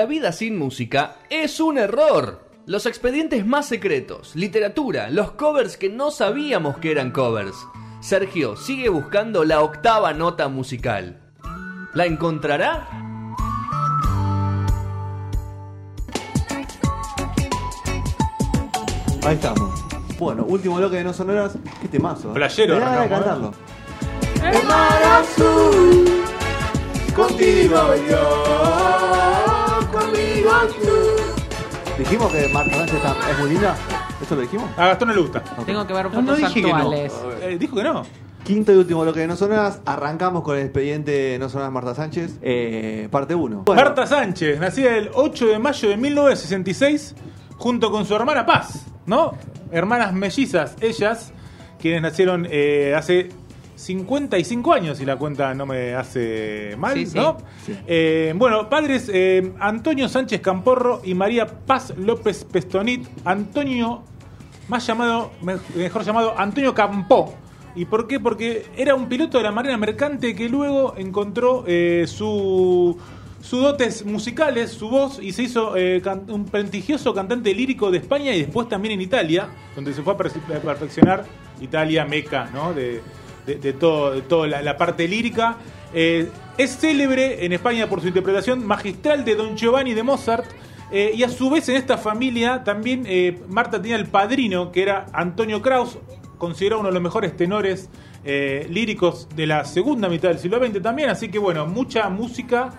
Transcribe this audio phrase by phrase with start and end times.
[0.00, 2.48] La vida sin música es un error.
[2.64, 7.54] Los expedientes más secretos, literatura, los covers que no sabíamos que eran covers.
[8.00, 11.20] Sergio sigue buscando la octava nota musical.
[11.92, 12.88] ¿La encontrará?
[19.22, 19.84] Ahí estamos.
[20.18, 21.58] Bueno, último bloque de No Sonoras.
[21.82, 22.30] Qué temazo.
[22.30, 22.34] ¿eh?
[22.36, 23.52] Playero, Me da ganas de arrancamos,
[24.34, 24.58] cantarlo.
[24.60, 26.24] El mar azul,
[27.14, 29.39] contigo yo, conmigo tú.
[31.98, 33.76] Dijimos que Marta Sánchez está- es muy linda.
[34.22, 34.70] ¿Eso lo dijimos?
[34.76, 35.42] A Gastón no le gusta.
[35.66, 36.76] Tengo que ver No, no fotos dije que no.
[36.76, 37.12] actuales.
[37.42, 38.02] Eh, dijo que no.
[38.44, 39.80] Quinto y último bloque de No Sonoras.
[39.84, 42.38] Arrancamos con el expediente No Sonoras Marta Sánchez.
[42.42, 43.64] eh, parte 1.
[43.66, 47.14] Marta Sánchez, nacida el 8 de mayo de 1966,
[47.56, 49.34] junto con su hermana Paz, ¿no?
[49.70, 51.32] Hermanas mellizas, ellas,
[51.78, 53.28] quienes nacieron eh, hace
[53.80, 57.16] 55 años, si la cuenta no me hace mal, Sí, sí.
[57.18, 57.38] ¿no?
[57.86, 63.06] Eh, bueno, padres eh, Antonio Sánchez Camporro y María Paz López Pestonit.
[63.24, 64.02] Antonio,
[64.68, 67.34] más llamado, me- mejor llamado Antonio Campó.
[67.74, 68.20] ¿Y por qué?
[68.20, 72.98] Porque era un piloto de la Marina Mercante que luego encontró eh, su
[73.40, 78.34] sus dotes musicales, su voz, y se hizo eh, un prestigioso cantante lírico de España
[78.34, 81.24] y después también en Italia, donde se fue a, perfe- a perfeccionar
[81.58, 82.74] Italia, Meca, ¿no?
[82.74, 83.00] De,
[83.58, 85.56] de, de toda la, parte lírica.
[85.92, 90.46] Eh, es célebre en España por su interpretación magistral de Don Giovanni de Mozart.
[90.92, 94.82] eh, y a su vez en esta familia también eh, Marta tenía el padrino, que
[94.82, 95.98] era Antonio Kraus,
[96.38, 97.88] considerado uno de los mejores tenores
[98.22, 101.08] líricos de la segunda mitad del siglo XX también.
[101.08, 102.70] Así que bueno, mucha música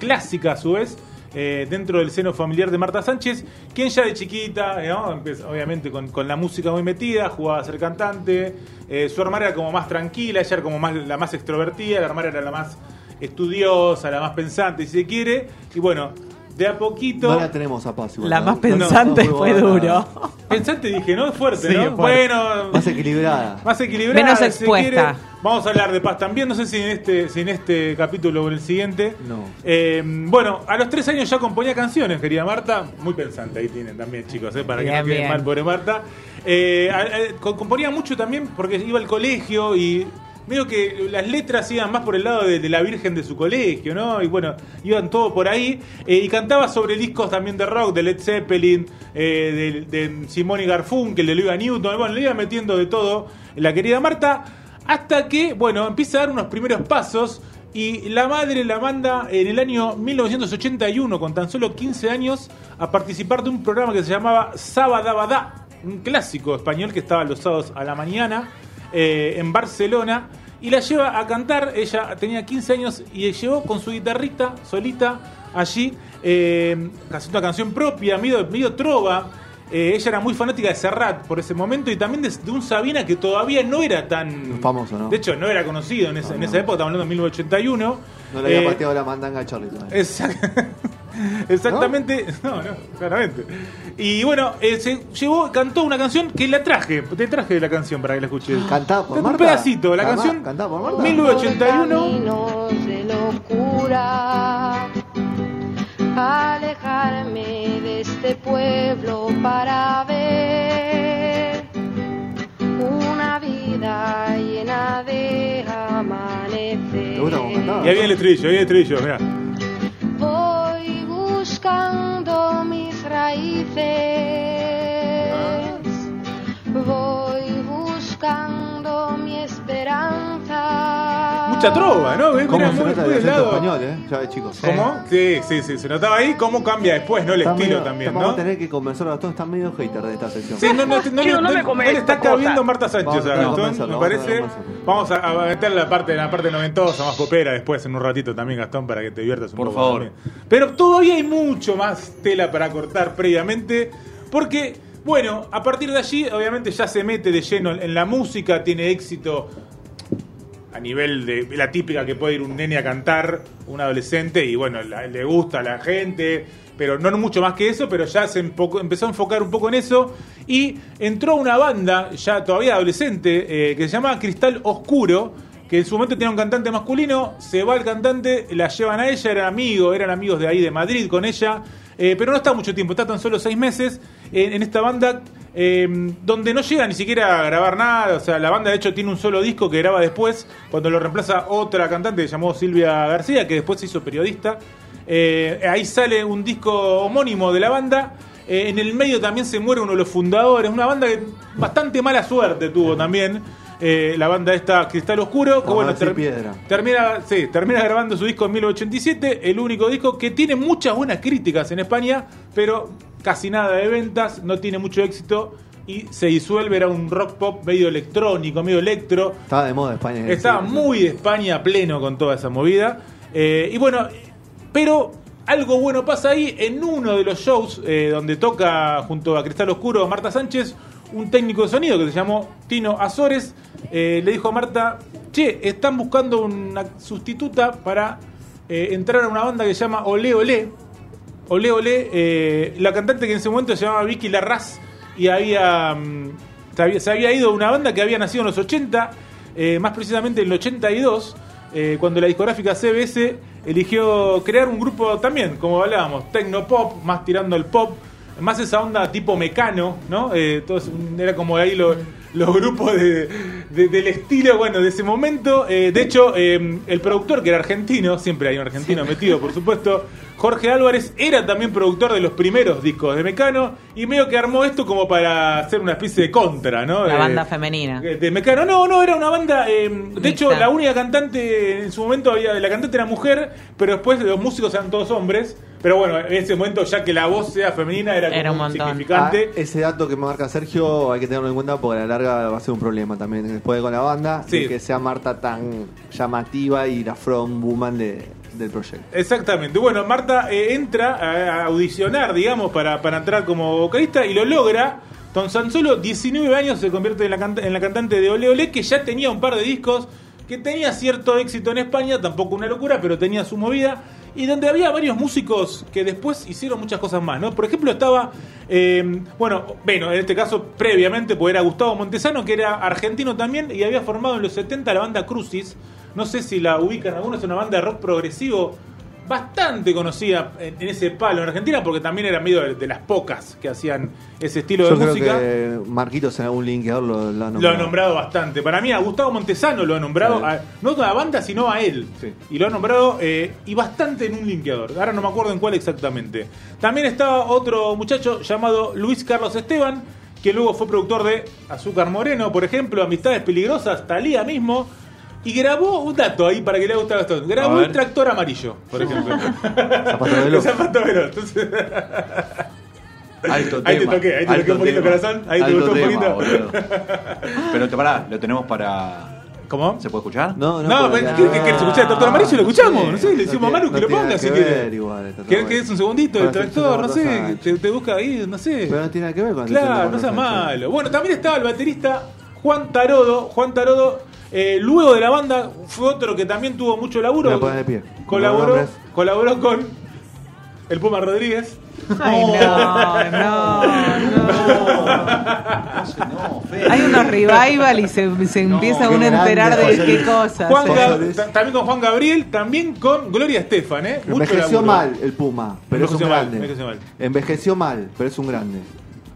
[0.00, 0.98] clásica a su vez.
[1.34, 3.44] Eh, dentro del seno familiar de Marta Sánchez,
[3.74, 4.82] quien ya de chiquita.
[5.12, 8.54] Empezó, obviamente con, con la música muy metida, jugaba a ser cantante,
[8.88, 12.06] eh, su hermana era como más tranquila, ella era como más, la más extrovertida, la
[12.06, 12.76] hermana era la más
[13.20, 16.12] estudiosa, la más pensante, si se quiere, y bueno,
[16.62, 17.32] de a poquito...
[17.32, 18.46] No la tenemos a Paz igual, La ¿no?
[18.46, 20.06] más pensante no, fue duro.
[20.48, 21.26] Pensante dije, ¿no?
[21.28, 21.82] Es fuerte, Sí, ¿no?
[21.82, 21.94] es fuerte.
[22.28, 23.60] Bueno, Más equilibrada.
[23.64, 24.22] más equilibrada.
[24.24, 24.90] Menos si expuesta.
[24.90, 25.32] quiere.
[25.42, 26.46] Vamos a hablar de paz también.
[26.48, 29.16] No sé si en este, si en este capítulo o en el siguiente.
[29.26, 29.44] No.
[29.64, 32.84] Eh, bueno, a los tres años ya componía canciones, querida Marta.
[33.00, 36.02] Muy pensante ahí tienen también, chicos, eh, para que Bien, no queden mal, pobre Marta.
[36.44, 40.06] Eh, a- a- co- componía mucho también porque iba al colegio y.
[40.52, 43.94] Medio que las letras iban más por el lado de, la Virgen de su colegio,
[43.94, 44.22] ¿no?
[44.22, 44.54] Y bueno,
[44.84, 45.80] iban todo por ahí.
[46.06, 50.64] Eh, y cantaba sobre discos también de rock, de Led Zeppelin, eh, de, de Simone
[50.64, 51.96] y Garfunkel, de Olivia Newton.
[51.96, 54.44] Bueno, le iba metiendo de todo la querida Marta.
[54.84, 57.40] Hasta que, bueno, empieza a dar unos primeros pasos.
[57.72, 62.90] Y la madre la manda en el año 1981, con tan solo 15 años, a
[62.90, 67.72] participar de un programa que se llamaba Sabadabadá, un clásico español que estaba los sábados
[67.74, 68.50] a la mañana
[68.92, 70.28] eh, en Barcelona.
[70.62, 75.18] Y la lleva a cantar, ella tenía 15 años y llegó con su guitarrita solita
[75.54, 75.92] allí,
[76.22, 79.28] eh, haciendo una canción propia, medio, medio trova.
[79.70, 82.60] Eh, ella era muy fanática de Serrat por ese momento y también de, de un
[82.62, 85.08] Sabina que todavía no era tan Famoso, ¿no?
[85.08, 86.46] De hecho, no era conocido en, esa- No, en no.
[86.46, 87.98] esa época, estamos hablando de 1981.
[88.34, 89.96] No le había Eh, pateado la mandanga a Charlie todavía.
[91.12, 92.56] Exact- Exactamente, ¿No?
[92.62, 92.62] no,
[92.98, 93.44] claramente.
[93.98, 98.00] Y bueno, eh, se llevó, cantó una canción que la traje, te traje la canción
[98.00, 98.58] para que la escuches.
[98.68, 99.38] ¿Cantaba por Un Marta?
[99.38, 101.02] pedacito, la canción ¿Cantaba por Marta?
[101.02, 101.88] 1981.
[101.88, 104.86] Caminos de locura,
[106.16, 111.64] alejarme de este pueblo para ver
[112.80, 117.14] una vida llena de amanecer.
[117.14, 117.84] ¿Te gusta cómo cantaba?
[117.84, 119.18] Y ahí viene el estribillo, ahí viene el estribillo, mirá.
[123.74, 124.01] fail.
[131.62, 132.30] Mucha trova, ¿no?
[132.32, 133.44] ¿Cómo se muy- nota muy el del acento lado.
[133.52, 133.96] español, eh?
[134.10, 134.58] Ya ves, chicos.
[134.60, 134.96] ¿Cómo?
[135.08, 137.34] Sí, sí, sí, se notaba ahí cómo cambia después, ¿no?
[137.34, 138.32] El Está estilo medio- también, Vamos ¿no?
[138.34, 140.58] a tener que convencer a Gastón, está medio hater de esta sección.
[140.58, 142.64] Sí, no, no, no, no, Chico, no, no me no comes le está cabiendo.
[142.64, 144.40] Marta Sánchez Vamos a a Gastón, convencerlo, me vamos a parece.
[144.40, 144.82] convencerlo.
[144.86, 148.34] Vamos a, a meter la parte, la parte noventosa, más popera después en un ratito
[148.34, 149.78] también, Gastón, para que te diviertas un Por poco.
[149.78, 150.02] favor.
[150.10, 150.12] también.
[150.48, 153.90] Pero todavía hay mucho más tela para cortar previamente,
[154.30, 158.64] porque, bueno, a partir de allí, obviamente ya se mete de lleno en la música,
[158.64, 159.48] tiene éxito
[160.72, 164.54] a nivel de la típica que puede ir un nene a cantar, un adolescente, y
[164.54, 166.44] bueno, la- le gusta a la gente,
[166.76, 169.68] pero no mucho más que eso, pero ya se empo- empezó a enfocar un poco
[169.68, 170.14] en eso,
[170.46, 175.34] y entró una banda, ya todavía adolescente, eh, que se llama Cristal Oscuro,
[175.68, 179.08] que en su momento tenía un cantante masculino, se va el cantante, la llevan a
[179.08, 181.62] ella, eran amigos, eran amigos de ahí de Madrid con ella,
[182.04, 184.00] eh, pero no está mucho tiempo, está tan solo seis meses
[184.32, 185.22] en, esta banda
[185.54, 185.86] eh,
[186.24, 189.10] donde no llega ni siquiera a grabar nada, o sea, la banda de hecho tiene
[189.10, 193.46] un solo disco que graba después, cuando lo reemplaza otra cantante que llamó Silvia García,
[193.46, 194.58] que después se hizo periodista.
[195.06, 196.72] Eh, ahí sale un disco
[197.02, 198.14] homónimo de la banda.
[198.48, 200.70] Eh, en el medio también se muere uno de los fundadores.
[200.70, 201.22] Una banda que
[201.54, 203.40] bastante mala suerte tuvo también.
[203.80, 205.64] Eh, la banda esta Cristal Oscuro.
[205.64, 206.54] Que, bueno, ter- piedra.
[206.68, 209.50] termina, sí, termina grabando su disco en 1987.
[209.50, 212.90] El único disco que tiene muchas buenas críticas en España, pero
[213.22, 214.42] casi nada de ventas.
[214.44, 215.56] No tiene mucho éxito.
[215.84, 216.76] Y se disuelve.
[216.76, 219.32] Era un rock pop medio electrónico, medio electro.
[219.42, 220.28] Estaba de moda España.
[220.28, 223.00] Estaba muy de España pleno con toda esa movida.
[223.34, 224.06] Eh, y bueno,
[224.72, 225.10] pero
[225.46, 229.70] algo bueno pasa ahí en uno de los shows eh, donde toca junto a Cristal
[229.70, 230.76] Oscuro Marta Sánchez,
[231.12, 233.54] un técnico de sonido que se llamó Tino Azores.
[233.90, 234.98] eh, le dijo a Marta,
[235.32, 238.18] che, están buscando una sustituta para
[238.68, 240.68] eh, entrar a una banda que se llama Olé Olé.
[241.48, 244.78] Olé Olé, eh, la cantante que en ese momento se llamaba Vicky Larraz
[245.16, 246.30] y había, mm,
[246.98, 249.10] se había, ido a una banda que había nacido en los 80,
[249.54, 251.36] eh, más precisamente en el 82,
[251.74, 253.36] eh, cuando la discográfica CBS
[253.66, 257.96] eligió crear un grupo también, como hablábamos, tecnopop, más tirando al pop,
[258.40, 260.30] más esa onda tipo mecano, ¿no?
[260.34, 261.96] Eh, todo es un- era como ahí lo-
[262.34, 263.28] los grupos de-
[263.68, 265.66] de- del estilo, bueno, de ese momento.
[265.68, 269.52] Eh, de hecho, eh, el productor, que era argentino, siempre hay un argentino metido, por
[269.52, 270.06] supuesto,
[270.38, 274.64] Jorge Álvarez, era también productor de los primeros discos de Mecano y medio que armó
[274.64, 277.06] esto como para hacer una especie de contra, ¿no?
[277.06, 278.00] La Eh, banda femenina.
[278.00, 279.66] de Mecano, no, no, era una banda.
[279.68, 282.54] eh, de hecho, la única cantante en su momento había.
[282.54, 285.56] La cantante era mujer, pero después los músicos eran todos hombres.
[285.82, 288.56] Pero bueno, en ese momento, ya que la voz sea femenina, era, como Era un
[288.56, 288.80] un montón.
[288.82, 289.50] Ah, significante.
[289.56, 292.56] ese dato que marca Sergio hay que tenerlo en cuenta porque a la larga va
[292.56, 294.60] a ser un problema también después con la banda Sí.
[294.60, 299.04] de que sea Marta tan llamativa y la front woman de- del proyecto.
[299.12, 299.78] Exactamente.
[299.78, 304.44] Bueno, Marta eh, entra a, a audicionar, digamos, para, para entrar como vocalista y lo
[304.44, 305.00] logra.
[305.34, 308.50] Con tan solo 19 años se convierte en la, canta- en la cantante de Ole
[308.50, 310.06] Ole, que ya tenía un par de discos,
[310.46, 314.02] que tenía cierto éxito en España, tampoco una locura, pero tenía su movida.
[314.34, 317.52] Y donde había varios músicos que después hicieron muchas cosas más, ¿no?
[317.52, 318.32] Por ejemplo, estaba,
[318.68, 323.70] eh, bueno, bueno, en este caso previamente, pues era Gustavo Montesano, que era argentino también
[323.70, 325.76] y había formado en los 70 la banda Crucis.
[326.14, 328.76] No sé si la ubican algunos, es una banda de rock progresivo
[329.32, 332.98] bastante conocida en, en ese palo en Argentina, porque también era medio de, de las
[332.98, 335.38] pocas que hacían ese estilo Yo de creo música.
[335.38, 337.74] que Marquitos en algún linkeador lo, lo ha Lo nombrado.
[337.74, 338.62] ha nombrado bastante.
[338.62, 341.80] Para mí, a Gustavo Montesano lo ha nombrado, a- no a la banda, sino a
[341.80, 342.06] él.
[342.20, 342.32] Sí.
[342.50, 344.92] Y lo ha nombrado eh, y bastante en un linkeador.
[344.98, 346.46] Ahora no me acuerdo en cuál exactamente.
[346.80, 350.02] También estaba otro muchacho llamado Luis Carlos Esteban,
[350.42, 354.88] que luego fue productor de Azúcar Moreno, por ejemplo, Amistades Peligrosas, Talía mismo.
[355.44, 357.48] Y grabó un dato ahí para que le guste a Gastón.
[357.48, 359.36] Grabó el tractor amarillo, por ejemplo.
[359.38, 360.64] Zapato de veloz.
[360.68, 361.24] Zapato veloz.
[361.26, 361.68] Entonces,
[363.50, 364.12] Alto Ahí te tema.
[364.14, 365.16] toqué, ahí te alto toqué un poquito, tema.
[365.16, 365.42] corazón.
[365.48, 366.34] Ahí te Alto gustó un tema, poquito.
[366.34, 366.70] boludo.
[367.72, 369.28] Pero te pará, lo tenemos para.
[369.66, 369.96] ¿Cómo?
[370.00, 370.56] ¿Se puede escuchar?
[370.58, 372.00] No, no, No, pero ¿qué- qué querés escuchar?
[372.02, 373.08] ¿El tractor amarillo lo escuchamos?
[373.10, 374.90] No sé, le decimos a Manu que lo ponga si que quiere.
[375.48, 377.00] ¿Querés que es un segundito el que tractor?
[377.00, 378.86] No sé, te, te busca ahí, no sé.
[378.88, 380.66] Pero no tiene nada que ver con el Claro, no sea Marta Sánchez.
[380.80, 380.90] malo.
[380.90, 382.22] Bueno, también estaba el baterista
[382.62, 383.42] Juan Tarodo.
[383.46, 384.20] Juan Tarodo,
[384.52, 387.58] eh, luego de la banda, fue otro que también tuvo mucho laburo.
[387.58, 388.02] De pie.
[388.26, 388.76] Colaboró,
[389.14, 389.80] colaboró con
[390.88, 391.78] el Puma Rodríguez.
[392.20, 394.62] Ay, no, no, no.
[396.90, 400.26] Hay unos revival y se, se empieza uno a enterar de José qué Luis.
[400.26, 400.68] cosas.
[400.68, 401.34] Juan ¿eh?
[401.52, 404.20] También con Juan Gabriel, también con Gloria Estefan, ¿eh?
[404.26, 404.82] Mucho Envejeció laburo.
[404.82, 406.56] mal el Puma, pero es un mal, grande.
[406.56, 406.98] envejeció mal.
[407.18, 408.78] Envejeció mal, pero es un grande.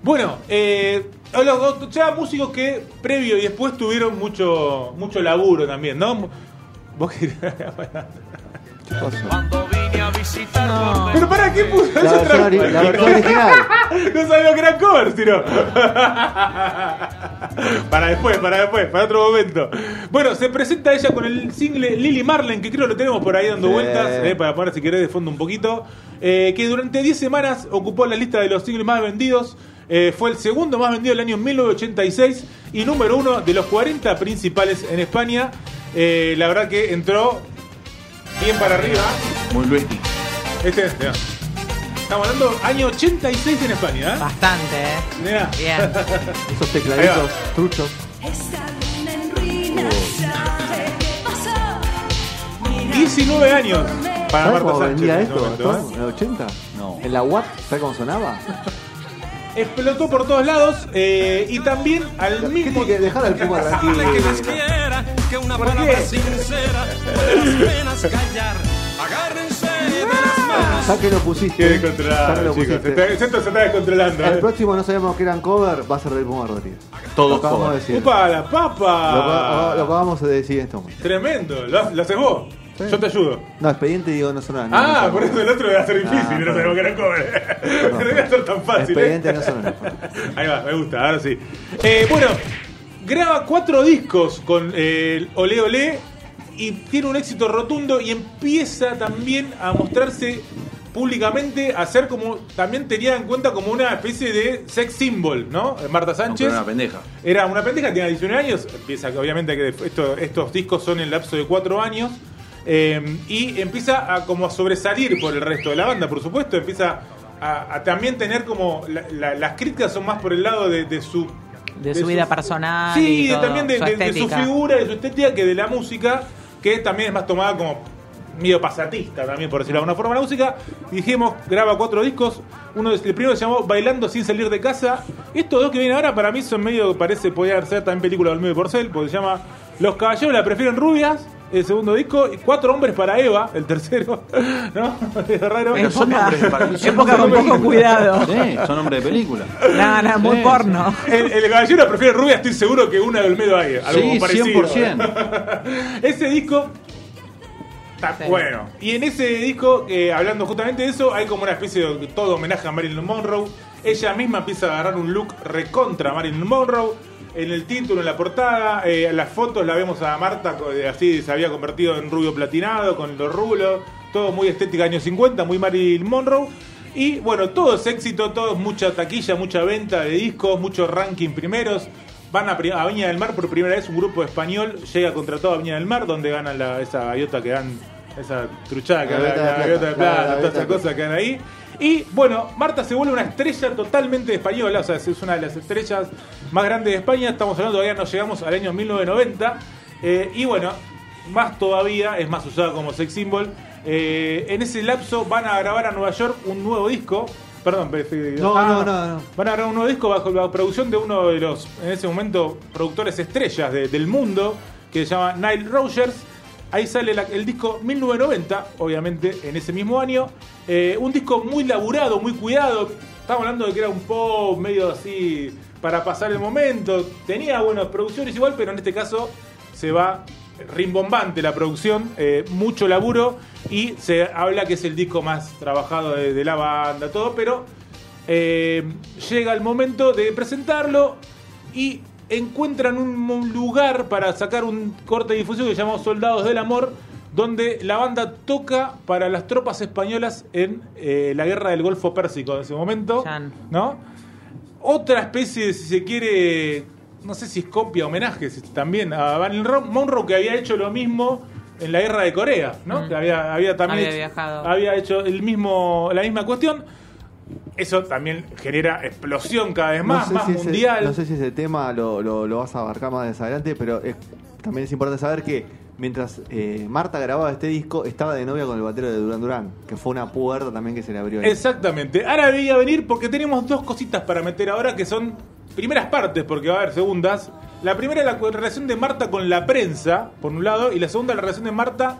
[0.02, 5.98] Bueno, eh, los dos- ya músicos que previo y después tuvieron mucho mucho laburo también,
[5.98, 6.28] ¿no?
[6.98, 7.32] Vos que-
[10.54, 11.10] No.
[11.12, 13.54] Pero para qué puso La versión, ori- la versión original.
[14.14, 15.44] No sabía que eran covers, tiro.
[17.90, 19.70] para después, para después, para otro momento.
[20.10, 23.36] Bueno, se presenta ella con el single Lily Marlin, que creo que lo tenemos por
[23.36, 23.72] ahí dando Sí.
[23.74, 25.84] vueltas, eh, para poner si querés de fondo un poquito.
[26.20, 29.56] eh, que durante 10 semanas ocupó la lista de los singles más vendidos.
[29.88, 34.18] Eh, fue el segundo más vendido del año 1986 y número uno de los 40
[34.18, 35.50] principales en España.
[35.94, 37.40] Eh, la verdad que entró
[38.44, 39.02] bien para arriba.
[39.52, 39.98] Muy Luisky.
[40.64, 41.12] Este, mirá.
[42.02, 44.18] Estamos hablando año 86 en España, ¿eh?
[44.18, 44.96] Bastante, ¿eh?
[45.24, 45.50] Mirá.
[45.58, 45.80] Bien.
[46.54, 47.90] Esos tecladitos truchos.
[48.22, 48.66] Esta
[48.98, 52.70] luna en ruinas, ¿sabe qué pasó?
[52.70, 53.78] Mira, 19 años
[54.30, 54.96] para ¿Sabes Marta cómo Sánchez.
[55.00, 55.76] vendía en esto, momento?
[55.76, 55.94] ¿eh?
[55.94, 56.46] ¿En el 80?
[56.78, 56.98] No.
[57.02, 57.44] ¿En la Watt?
[57.68, 58.38] ¿Sabes cómo sonaba?
[59.56, 63.60] Explotó por todos lados eh, y también al ¿Qué mismo tiene que dejar al Puma
[63.62, 63.94] tranquilo?
[65.42, 66.02] una ¿Por palabra qué?
[66.06, 68.56] sincera puede las penas callar.
[68.98, 70.86] Agárrense de las manos.
[70.86, 71.56] Ya que lo pusiste.
[71.56, 72.66] Qué ya que descontrolado, lo chicos.
[72.66, 73.02] Se pusiste.
[73.12, 74.24] está, esto se está descontrolando.
[74.24, 74.36] El ¿eh?
[74.36, 76.78] próximo no sabíamos que eran cover, va a ser del Puma Rodríguez.
[77.14, 77.80] Todos Lo acabamos de cover.
[77.80, 77.96] decir.
[77.98, 79.74] ¡Upa, la Lo, papa!
[79.76, 81.02] lo acabamos de decir en este momento.
[81.02, 81.66] Tremendo.
[81.66, 82.54] ¿Lo, lo haces vos?
[82.78, 82.84] Sí.
[82.90, 83.40] Yo te ayudo.
[83.60, 84.68] No, expediente digo no son nada.
[84.72, 87.90] Ah, no, por eso el otro a ser difícil Ah, no sabemos que era cover.
[87.92, 88.98] No a ser tan fácil.
[88.98, 89.00] ¿eh?
[89.16, 89.76] Expediente no son nada.
[90.36, 91.38] Ahí va, me gusta, ahora sí.
[91.82, 92.26] Eh, bueno,
[93.06, 95.98] graba cuatro discos con eh, el Ole Ole
[96.58, 100.40] y tiene un éxito rotundo y empieza también a mostrarse
[100.92, 105.76] públicamente, a ser como, también tenía en cuenta como una especie de sex symbol, ¿no?
[105.90, 106.48] Marta No, Sánchez.
[106.50, 107.00] una pendeja.
[107.22, 111.04] Era una pendeja, tiene 19 años, empieza que obviamente que esto- estos discos son en
[111.04, 112.12] el lapso de 4 años,
[112.66, 116.56] eh, y empieza a como a sobresalir por el resto de la banda, por supuesto,
[116.56, 117.00] empieza
[117.40, 120.84] a, a también tener como, la- la- las críticas son más por el lado de,
[120.84, 121.26] de su...
[121.80, 122.94] De su vida personal.
[122.94, 125.44] Sí, y de- todo, también de, su de- de su figura, de su estética, que
[125.44, 126.22] de la música,
[126.62, 127.82] que también es más tomada como
[128.40, 130.56] medio pasatista también, por decirlo de alguna forma, la música.
[130.90, 132.40] Dijimos, graba cuatro discos.
[132.74, 135.04] Uno de- el primero se llamó Bailando sin salir de casa.
[135.34, 138.40] Estos dos que vienen ahora para mí son medio, parece, podría ser también película del
[138.40, 139.40] medio Porcel, porque se llama
[139.78, 141.26] Los caballeros la prefieren rubias.
[141.52, 144.24] El segundo disco, y Cuatro hombres para Eva, el tercero,
[144.74, 144.96] ¿no?
[145.28, 145.74] Es raro.
[145.74, 146.10] Pero son
[146.76, 147.58] son época con de poco película.
[147.60, 148.26] cuidado.
[148.26, 149.44] Sí, son nombres de película.
[149.76, 150.94] No, no, muy Sí, porno.
[151.06, 153.76] El, el caballero prefiere rubia, estoy seguro que una del medio hay.
[153.76, 154.46] Algo Sí, parecido.
[154.46, 155.62] 100%.
[156.02, 156.66] Ese disco
[157.94, 158.24] está Sí.
[158.28, 158.68] bueno.
[158.80, 162.34] Y en ese disco, eh, hablando justamente de eso, hay como una especie de todo
[162.36, 163.46] homenaje a Marilyn Monroe.
[163.84, 166.94] Ella misma empieza a agarrar un look recontra Marilyn Monroe.
[167.36, 170.56] En el título, en la portada, eh, las fotos la vemos a Marta
[170.88, 175.44] así, se había convertido en rubio platinado, con los rulos, todo muy estética años 50,
[175.44, 176.48] muy Marilyn Monroe.
[176.94, 181.32] Y bueno, todo es éxito, todo es mucha taquilla, mucha venta de discos, mucho ranking
[181.32, 181.88] primeros.
[182.32, 185.52] Van a, a Viña del Mar por primera vez, un grupo español llega contra todo
[185.52, 187.78] a Viña del Mar, donde ganan la, esa gaviota que dan,
[188.18, 191.38] esa truchada que La la gaviota de la plata, todas esas cosas que dan ahí.
[191.78, 195.56] Y bueno, Marta se vuelve una estrella totalmente española, o sea, es una de las
[195.56, 196.08] estrellas
[196.52, 197.30] más grandes de España.
[197.30, 199.58] Estamos hablando, todavía no llegamos al año 1990.
[200.02, 200.72] Eh, y bueno,
[201.30, 203.50] más todavía, es más usada como sex symbol.
[203.84, 207.26] Eh, en ese lapso van a grabar a Nueva York un nuevo disco.
[207.62, 207.90] Perdón,
[208.38, 209.22] No, Ah, no, no, no.
[209.36, 212.06] Van a grabar un nuevo disco bajo la producción de uno de los, en ese
[212.06, 214.56] momento, productores estrellas de- del mundo,
[214.92, 216.14] que se llama Nile Rogers.
[216.76, 220.26] Ahí sale el disco 1990, obviamente, en ese mismo año.
[220.68, 222.90] Eh, un disco muy laburado, muy cuidado.
[223.18, 227.02] Estamos hablando de que era un pop medio así para pasar el momento.
[227.26, 229.30] Tenía buenas producciones igual, pero en este caso
[229.72, 230.26] se va
[230.74, 233.38] rimbombante la producción, eh, mucho laburo
[233.70, 237.64] y se habla que es el disco más trabajado de, de la banda, todo, pero
[238.28, 238.84] eh,
[239.30, 241.16] llega el momento de presentarlo
[241.72, 246.58] y encuentran un, lugar para sacar un corte de difusión que se llama Soldados del
[246.58, 246.92] Amor,
[247.34, 252.54] donde la banda toca para las tropas españolas en eh, la guerra del Golfo Pérsico
[252.56, 253.52] en ese momento, Chan.
[253.70, 253.96] ¿no?
[254.80, 256.84] Otra especie, si se quiere,
[257.24, 261.42] no sé si es copia, homenaje también a Ro- Monroe que había hecho lo mismo
[261.80, 263.02] en la guerra de Corea, ¿no?
[263.02, 263.08] Mm.
[263.08, 264.66] Que había, había también Había hecho, viajado.
[264.68, 266.84] había hecho el mismo, la misma cuestión.
[267.76, 271.04] Eso también genera explosión cada vez más, más si ese- mundial.
[271.04, 274.16] no sé si ese tema lo, lo- lo vas a abarcar más adelante, pero es-
[274.62, 275.66] también es importante saber que
[275.98, 279.70] mientras eh, Marta grababa este disco, estaba de novia con el batero de Duran Duran,
[279.86, 281.46] que fue una puerta también que se le abrió ahí.
[281.50, 282.24] Exactamente.
[282.26, 285.34] Ahora veía venir porque tenemos dos cositas para meter ahora que son
[285.74, 287.50] primeras partes, porque va a haber segundas.
[287.82, 291.08] La primera es la relación de Marta con la prensa, por un lado, y la
[291.08, 292.18] segunda la relación de Marta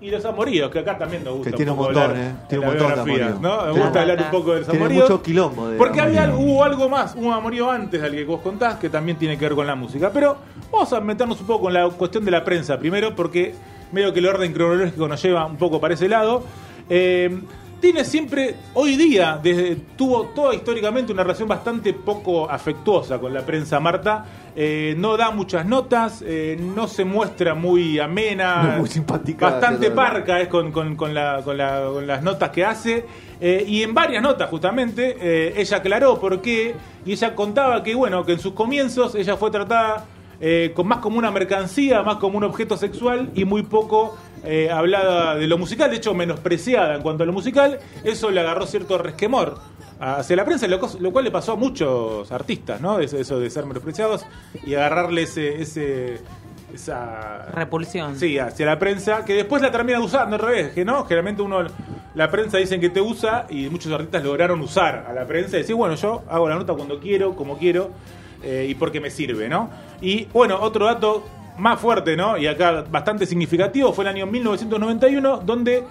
[0.00, 1.50] y los amoríos, que acá también nos gusta.
[1.50, 2.28] Que tiene un poco montón, hablar eh.
[2.28, 3.40] en Tiene un montón de amoríos.
[3.40, 3.64] ¿no?
[3.66, 5.10] Me gusta hablar un poco de los Tiene amoríos.
[5.10, 8.76] mucho quilombo de Porque había, hubo algo más, un amorío antes del que vos contás,
[8.76, 10.10] que también tiene que ver con la música.
[10.12, 10.36] Pero
[10.72, 13.54] vamos a meternos un poco con la cuestión de la prensa primero, porque
[13.92, 16.44] medio que el orden cronológico nos lleva un poco para ese lado.
[16.88, 17.40] Eh,
[17.80, 23.40] tiene siempre, hoy día, desde, tuvo toda históricamente una relación bastante poco afectuosa con la
[23.40, 24.24] prensa Marta.
[24.56, 29.48] Eh, no da muchas notas, eh, no se muestra muy amena, No es muy simpática,
[29.50, 33.04] bastante parca es con, con- con la- con la- con las notas que hace.
[33.40, 36.74] Eh, y en varias notas, justamente, ella aclaró por qué.
[37.06, 40.04] Y ella contaba que, bueno, que en sus comienzos ella fue tratada
[40.40, 44.70] eh, con más como una mercancía, más como un objeto sexual y muy poco eh,
[44.70, 47.78] hablada de lo musical, de hecho menospreciada en cuanto a lo musical.
[48.04, 49.58] Eso le agarró cierto resquemor
[50.00, 50.80] hacia la prensa, lo,
[51.12, 53.00] cual le pasó a muchos artistas, ¿no?
[53.00, 54.24] Eso, eso de ser menospreciados
[54.64, 56.20] y agarrarle ese, ese
[56.74, 58.16] esa Repulsión.
[58.16, 61.66] Sí, hacia la prensa, que después la termina usando al revés, que no, generalmente uno,
[62.14, 65.60] la prensa dicen que te usa y muchos artistas lograron usar a la prensa y
[65.60, 67.90] decir, bueno, yo hago la nota cuando quiero, como quiero
[68.42, 69.70] eh, y porque me sirve, ¿no?
[70.00, 71.24] Y bueno, otro dato
[71.58, 72.38] más fuerte, ¿no?
[72.38, 75.84] Y acá bastante significativo, fue el año 1991, donde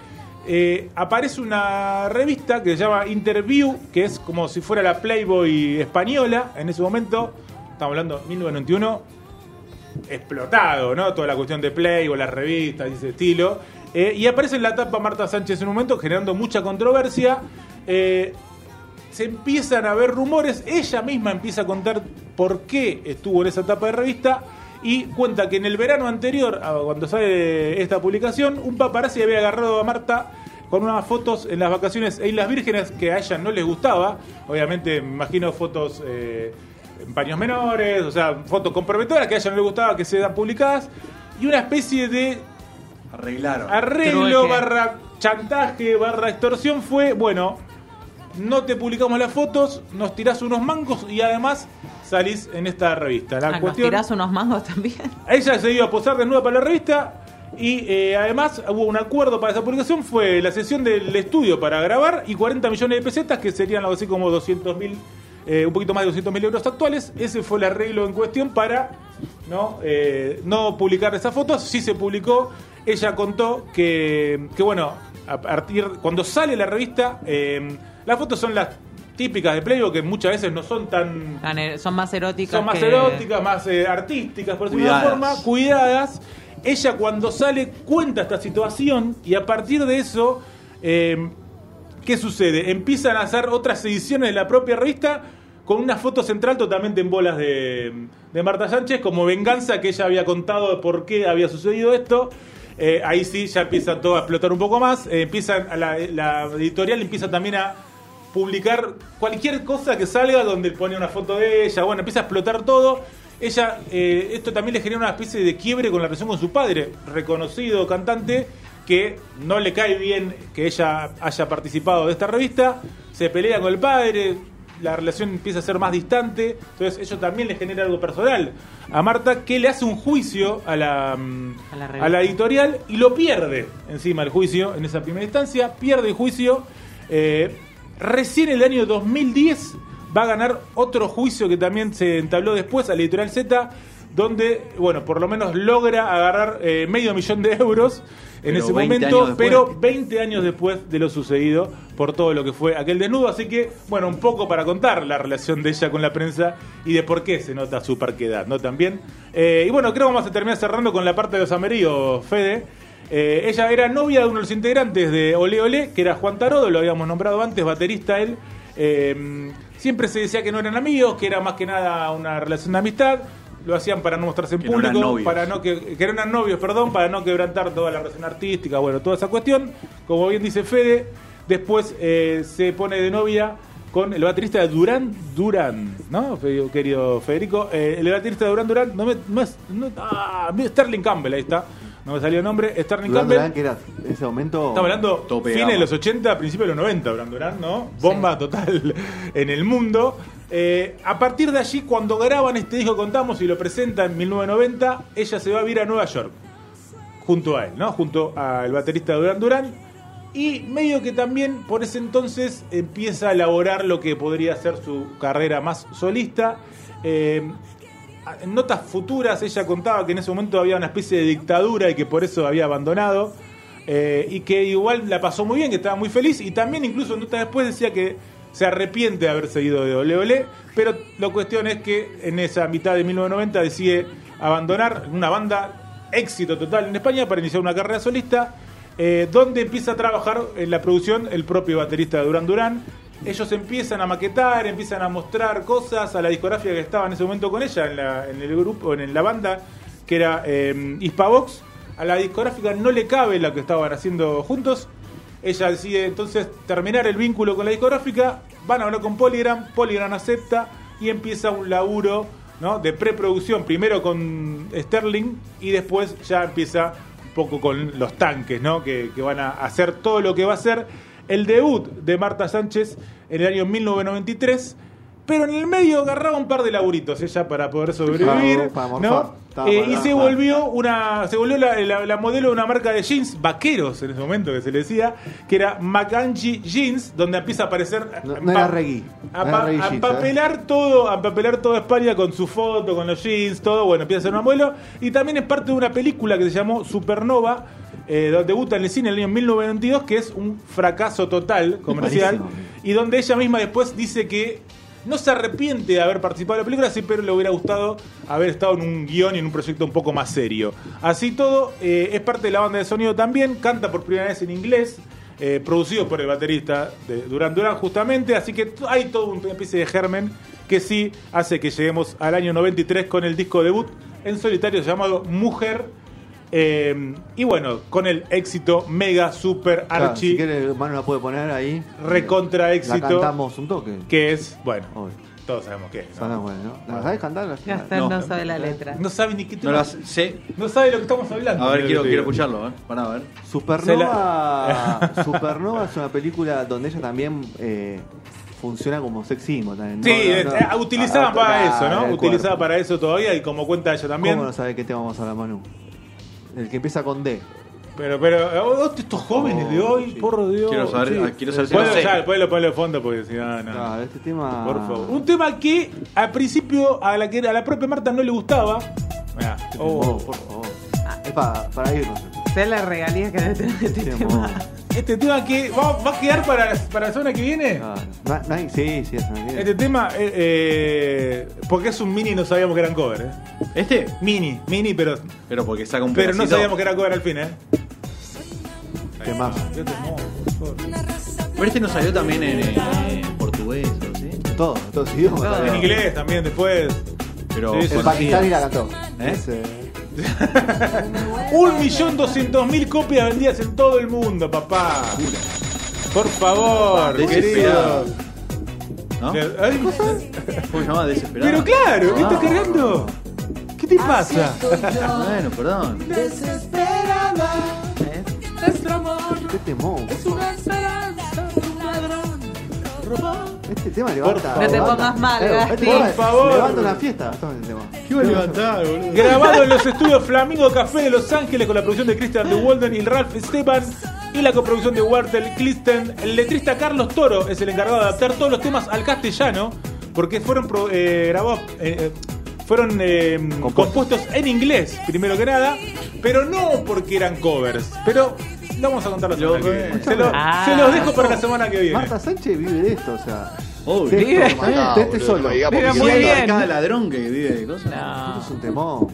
[0.46, 5.80] eh, aparece una revista que se llama Interview, que es como si fuera la Playboy
[5.80, 7.32] española en ese momento.
[7.72, 9.02] Estamos hablando de 1991,
[10.08, 11.14] explotado, ¿no?
[11.14, 13.58] Toda la cuestión de Playboy, las revistas y ese estilo.
[13.92, 17.38] Eh, y aparece en la tapa Marta Sánchez en un momento, generando mucha controversia.
[17.86, 18.32] Eh,
[19.10, 22.02] se empiezan a ver rumores, ella misma empieza a contar
[22.36, 24.42] por qué estuvo en esa etapa de revista
[24.82, 29.38] y cuenta que en el verano anterior, a cuando sale esta publicación, un paparazzi había
[29.38, 30.32] agarrado a Marta
[30.70, 34.18] con unas fotos en las vacaciones en Islas Vírgenes que a ella no les gustaba,
[34.46, 36.54] obviamente me imagino fotos eh,
[37.00, 40.34] en paños menores, o sea, fotos comprometedoras que a ella no le gustaba que sean
[40.34, 40.88] publicadas
[41.40, 42.38] y una especie de
[43.12, 43.68] Arreglaron.
[43.70, 47.58] arreglo barra chantaje barra extorsión fue, bueno,
[48.38, 51.66] no te publicamos las fotos, nos tirás unos mangos y además
[52.04, 53.40] salís en esta revista.
[53.40, 54.94] La Ah, ¿Nos cuestión, tirás unos mangos también?
[55.28, 57.14] ella se iba a posar desnuda para la revista
[57.58, 61.80] y eh, además hubo un acuerdo para esa publicación, fue la sesión del estudio para
[61.80, 64.96] grabar y 40 millones de pesetas que serían algo así como 200 mil,
[65.46, 67.12] eh, un poquito más de 200 mil euros actuales.
[67.18, 68.92] Ese fue el arreglo en cuestión para
[69.50, 71.62] no, Eh, no publicar esas fotos.
[71.62, 72.52] Sí se publicó.
[72.86, 74.92] Ella contó que, que bueno,
[75.26, 77.20] a partir cuando sale la revista,
[78.06, 78.68] las fotos son las
[79.16, 82.52] típicas de Playboy que muchas veces no son tan Tan, eh, Son más eróticas.
[82.56, 85.18] son más que- eróticas, más eh, artísticas, por decirlo de una Cuidadas.
[85.38, 86.22] forma, cuidadas.
[86.64, 90.42] Ella cuando sale cuenta esta situación y a partir de eso,
[90.82, 91.28] eh,
[92.04, 92.70] ¿qué sucede?
[92.70, 95.22] Empiezan a hacer otras ediciones de la propia revista
[95.64, 97.92] con una foto central totalmente en bolas de,
[98.32, 102.30] de Marta Sánchez como venganza que ella había contado de por qué había sucedido esto.
[102.78, 105.06] Eh, ahí sí ya empieza todo a explotar un poco más.
[105.06, 107.74] Eh, empiezan a la, la editorial empieza también a
[108.32, 111.82] publicar cualquier cosa que salga donde pone una foto de ella.
[111.84, 113.00] Bueno, empieza a explotar todo.
[113.40, 116.50] Ella, eh, esto también le genera una especie de quiebre con la relación con su
[116.52, 118.46] padre, reconocido cantante,
[118.86, 122.82] que no le cae bien que ella haya participado de esta revista.
[123.12, 124.36] Se pelea con el padre,
[124.82, 126.58] la relación empieza a ser más distante.
[126.72, 128.52] Entonces, eso también le genera algo personal
[128.92, 132.08] a Marta, que le hace un juicio a la, mm, A la a revista.
[132.10, 135.74] la editorial y lo pierde encima el juicio en esa primera instancia.
[135.74, 136.64] Pierde el juicio.
[137.08, 137.56] Eh,
[138.00, 139.76] recién el año 2010
[140.16, 143.70] va a ganar otro juicio que también se entabló después a la editorial Z,
[144.14, 148.02] donde, bueno, por lo menos logra agarrar eh, medio millón de euros
[148.42, 152.42] en Pero ese 20 momento, pero 20 años después de lo sucedido por todo lo
[152.42, 153.28] que fue aquel desnudo.
[153.28, 156.94] Así que, bueno, un poco para contar la relación de ella con la prensa y
[156.94, 158.58] de por qué se nota su parquedad, ¿no?
[158.58, 159.00] También.
[159.32, 162.24] Eh, y bueno, creo que vamos a terminar cerrando con la parte de los ameríos,
[162.24, 162.64] Fede.
[163.10, 166.38] Eh, ella era novia de uno de los integrantes de Ole Ole, que era Juan
[166.38, 168.36] Tarodo, lo habíamos nombrado antes, baterista él.
[168.76, 172.72] Eh, siempre se decía que no eran amigos, que era más que nada una relación
[172.72, 173.18] de amistad.
[173.66, 176.58] Lo hacían para no mostrarse en Que no eran público, para no que, eran novios,
[176.58, 179.72] perdón, para no quebrantar toda la relación artística, bueno, toda esa cuestión.
[180.06, 181.08] Como bien dice Fede,
[181.46, 183.56] después eh, se pone de novia
[183.92, 186.38] con el baterista de Durán Durán, ¿no?
[186.72, 191.02] Querido Federico, Eh, el baterista de Durán Durán, no me, no es, no- ah, Sterling
[191.02, 191.64] Campbell, ahí está,
[192.04, 193.36] no me salió el nombre, Sterling Durán Campbell.
[193.36, 194.68] Durán, que era ese momento.
[194.68, 197.90] Estamos hablando Tope fines de los 80, principios de los 90, Durán Durán, ¿no?
[198.00, 198.94] Bomba total
[199.34, 200.16] en el mundo.
[200.50, 205.04] Eh, a partir de allí, cuando graban este disco, contamos y lo presenta en 1990,
[205.14, 206.30] ella se va a vivir a Nueva York.
[207.26, 207.92] Junto a él, ¿no?
[207.92, 209.74] Junto al baterista Durán Durán.
[210.32, 215.06] Y medio que también por ese entonces empieza a elaborar lo que podría ser su
[215.20, 216.58] carrera más solista.
[217.02, 217.42] Eh,
[218.40, 221.94] en notas futuras ella contaba que en ese momento había una especie de dictadura y
[221.94, 223.32] que por eso había abandonado.
[223.86, 226.40] eh, y que igual la pasó muy bien, que estaba muy feliz.
[226.40, 228.16] Y también incluso en notas después decía que
[228.52, 230.46] se arrepiente de haber seguido de Ole Ole.
[230.76, 234.06] Pero la cuestión es que en esa mitad de 1990 decide
[234.38, 238.54] abandonar una banda éxito total en España para iniciar una carrera solista.
[238.98, 242.84] eh, donde empieza a trabajar en la producción el propio baterista de Durán Durán.
[243.24, 247.22] Ellos empiezan a maquetar, empiezan a mostrar cosas a la discografía que estaba en ese
[247.22, 249.60] momento con ella, en, la- en el grupo, en la banda,
[250.06, 251.62] que era eh, Hispavox.
[251.98, 254.88] A la discográfica no le cabe lo que estaban haciendo juntos.
[255.42, 258.40] Ella decide entonces terminar el vínculo con la discográfica.
[258.66, 262.26] Van a hablar con Polygram, Polygram acepta y empieza un laburo
[262.60, 262.78] ¿no?
[262.78, 268.82] de preproducción, primero con Sterling y después ya empieza un poco con los tanques, ¿no?
[268.82, 270.86] que, van a hacer todo lo que va a ser
[271.30, 272.98] el debut de Marta Sánchez
[273.30, 274.76] en el año 1993.
[275.26, 278.68] pero en el medio agarraba un par de laburitos ella para poder sobrevivir,
[279.66, 283.02] Eh, y se volvió una, se volvió la, la- la modelo de una marca de
[283.02, 285.14] jeans vaqueros en ese momento que se le decía,
[285.48, 289.02] que era McAngie Jeans, donde empieza a aparecer No, no era Reggae.
[289.32, 292.48] a, No pa- era Reggae a Jeans, empapelar todo, a empapelar toda España con su
[292.48, 294.72] foto, con los jeans, todo, bueno, empieza a ser un abuelo.
[295.00, 297.66] Y también es parte de una película que se llamó Supernova,
[298.12, 301.78] eh, donde debuta en el cine en el año 1992, que es un fracaso total
[301.80, 302.40] comercial.
[302.82, 304.62] Y donde ella misma después dice que
[305.04, 308.50] no se arrepiente de haber participado en la película, sí, pero le hubiera gustado haber
[308.50, 310.74] estado en un guion y en un proyecto un poco más serio.
[311.00, 314.42] Así todo, eh, es parte de la banda de sonido también, canta por primera vez
[314.42, 314.98] en inglés.
[315.42, 319.78] eh, producido por el baterista de Duran Duran justamente, así que hay todo una especie
[319.78, 320.30] de germen
[320.68, 323.86] que sí hace que lleguemos al año 93 con el disco debut
[324.24, 325.86] en solitario llamado Mujer.
[326.52, 331.20] Eh, y bueno, con el éxito mega super Claro, archi si quiere, Manu la puede
[331.20, 331.82] poner ahí.
[332.04, 333.98] recontra La éxito cantamos un toque.
[334.08, 335.14] que es, bueno, Obvio.
[335.46, 336.20] todos sabemos qué es.
[336.20, 336.40] ¿no?
[336.40, 336.58] Bueno,
[336.88, 336.94] ¿no?
[336.96, 337.56] ¿La sabes cantar?
[337.66, 338.22] Ya está, no, No.
[338.22, 338.96] sabe la letra.
[338.98, 340.38] No sabe ni qué No tema- las sé.
[340.56, 341.64] no sabe de lo que estamos hablando.
[341.64, 342.72] A ver, quiero, quiero escucharlo, ¿eh?
[342.88, 343.22] Para ver.
[343.50, 348.00] Supernova, Supernova es una película donde ella también eh,
[348.60, 350.02] funciona como sex symbol también.
[350.04, 350.76] Sí, No, no, eh, no.
[350.76, 352.16] eh, utilizaban Ah, para eso, ¿no?
[352.16, 352.58] cuerpo.
[352.58, 354.34] para eso todavía y como cuenta ella también.
[354.36, 355.60] ¿Cómo no sabe qué tema vamos a hablar, Manu?
[356.56, 357.40] El que empieza con D.
[357.96, 360.20] Pero, pero, oh, estos jóvenes de hoy, sí.
[360.20, 360.70] por Dios.
[360.70, 361.20] Quiero saber, sí.
[361.22, 362.02] ah, quiero saber si lo sé.
[362.02, 363.72] ya, ponlo, ponlo de fondo porque si no, no.
[363.72, 364.64] Claro, este tema.
[364.64, 365.10] Por favor.
[365.10, 368.78] Un tema que al principio a la, que, a la propia Marta no le gustaba.
[369.36, 370.66] Mirá, Oh, oh, por favor.
[371.24, 372.20] Es para, para irnos.
[372.54, 374.50] Sé la regalía que debe tener este tema.
[375.00, 377.78] Este tema que va, va a quedar para, para la semana que viene.
[377.78, 378.00] Claro.
[378.26, 379.16] No- no hay- sí, sí,
[379.56, 383.66] Este tema, eh, eh, porque es un mini, no sabíamos que eran cover, ¿eh?
[383.74, 384.06] ¿Este?
[384.20, 387.38] Mini, mini, pero, Pero porque saca un pero no sabíamos que era cover al fin,
[387.38, 387.48] ¿eh?
[389.24, 390.76] Qué por favor.
[391.54, 394.28] Pero este no salió también en, en portugués o así.
[394.56, 395.66] Todo, todo idiomas.
[395.66, 396.88] En inglés también después.
[397.54, 397.94] Pero Sí, sí.
[397.94, 398.88] En Pakistán y la cantó.
[399.18, 399.62] ¿Eh?
[400.16, 405.02] Es, eh, Un millón doscientos mil copias vendidas en todo el mundo, papá.
[406.14, 408.04] Por favor, querido.
[409.20, 409.32] ¿No?
[409.32, 411.06] Ay, ¿Cómo se llama?
[411.06, 411.50] Desesperado.
[411.52, 412.28] Pero claro, ¿qué Ah.
[412.30, 413.06] estás cargando?
[413.78, 414.54] ¿Qué te pasa?
[414.60, 415.98] Bueno, perdón.
[419.48, 419.58] Qué
[423.70, 424.56] Este tema levanta.
[424.60, 425.72] No te pongas mal, Gasti.
[425.74, 426.52] este Por favor.
[426.52, 427.30] Levanta una fiesta.
[428.08, 429.12] ¿Qué va a levantar, boludo?
[429.12, 432.54] Grabado en los estudios Flamingo Café de Los Ángeles con la producción de Christian de
[432.56, 433.84] Walden y Ralph Esteban
[434.34, 436.14] y la coproducción de Wartel Clisten.
[436.22, 439.70] El letrista Carlos Toro es el encargado de adaptar todos los temas al castellano
[440.14, 441.60] porque fueron pro- eh, grabados.
[441.80, 442.12] eh, eh,
[442.66, 443.36] fueron eh,
[443.74, 445.76] compuestos en inglés, primero que nada,
[446.22, 447.90] pero no porque eran covers.
[448.04, 448.36] Pero
[448.78, 450.02] lo vamos a contar la semana que viene.
[450.04, 450.62] Se, lo- Ah.
[450.66, 451.96] se los dejo para la semana que viene.
[451.96, 453.52] Marta Sánchez vive de esto, o sea.
[453.86, 454.10] Obvio.
[454.10, 454.46] de Vive.
[454.46, 455.48] esto, de este solo.
[455.48, 456.46] Vive Esto muy Sí, bien.
[456.46, 457.86] Cada ladrón que vive de cosas.
[457.90, 458.40] No.
[458.40, 459.08] es un temón.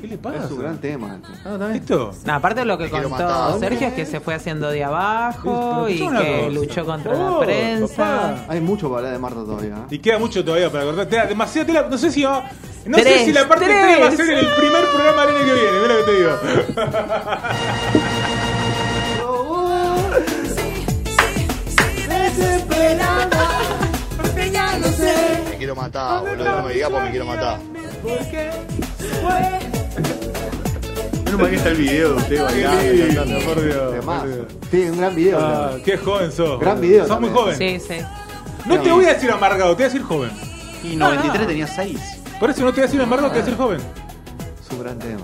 [0.00, 0.44] ¿Qué le pasa?
[0.46, 1.16] Es un gran tema.
[1.22, 1.28] este.
[1.44, 1.76] Ah, está bien.
[1.82, 2.12] ¿Esto?
[2.24, 3.58] No, aparte de lo que quiero contó matar.
[3.60, 6.48] Sergio es que se fue haciendo de abajo Pero y escuchá una que cosa.
[6.50, 7.96] luchó contra Oh, la prensa.
[7.96, 8.34] papá.
[8.48, 9.74] Hay mucho para hablar de Marta todavía.
[9.74, 9.86] ¿eh?
[9.90, 11.06] Y queda mucho todavía para cortar.
[11.06, 11.86] Te da demasiada tela.
[11.88, 12.44] No sé si va.
[12.84, 13.80] No sé Tres, si la parte tres.
[13.96, 15.80] 3 va a ser en el primer programa del año que viene.
[15.82, 16.30] Mira lo que te digo.
[25.50, 26.44] Me quiero matar, boludo.
[26.44, 27.58] No me digas porque me quiero matar.
[31.24, 33.14] Menos mal que está el video de usted bailando.
[33.14, 33.40] Cantando.
[33.46, 34.46] por Dios.
[34.70, 35.38] Tiene un gran video.
[35.40, 36.60] Ah, qué joven sos.
[36.60, 37.44] Gran video Sos muy también.
[37.56, 37.58] joven.
[37.58, 38.00] Sí, sí.
[38.66, 40.30] No te voy a decir amargado, te voy a decir joven.
[40.84, 41.98] Y 93 tenía 6.
[42.38, 43.80] Por eso no te voy a decir amargado, te voy a decir joven.
[43.80, 45.22] Es un gran tema.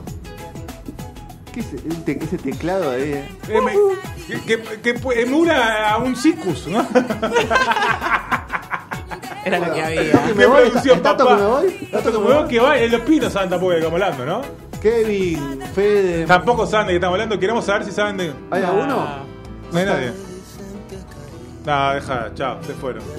[1.63, 3.13] ¿Qué es te- ese teclado ahí?
[3.13, 3.29] eh?
[3.49, 3.73] Eh, me-
[4.27, 6.87] que, que, que pu- emula a un Cicus, ¿no?
[9.45, 10.33] Era lo que Que había.
[10.37, 11.37] me voy, producción, ¿está- tanto papá.
[11.37, 11.71] que me voy?
[11.73, 14.03] Tanto ¿Tanto que me veo que va, en los pinos saben tampoco de qué estamos
[14.03, 14.43] hablando, ¿no?
[14.83, 16.27] Kevin, Fede.
[16.27, 18.33] Tampoco saben de qué estamos hablando, queremos saber si saben de.
[18.51, 19.09] ¿Hay alguno?
[19.73, 20.13] No hay nadie.
[21.65, 23.03] No, deja, chao, se fueron.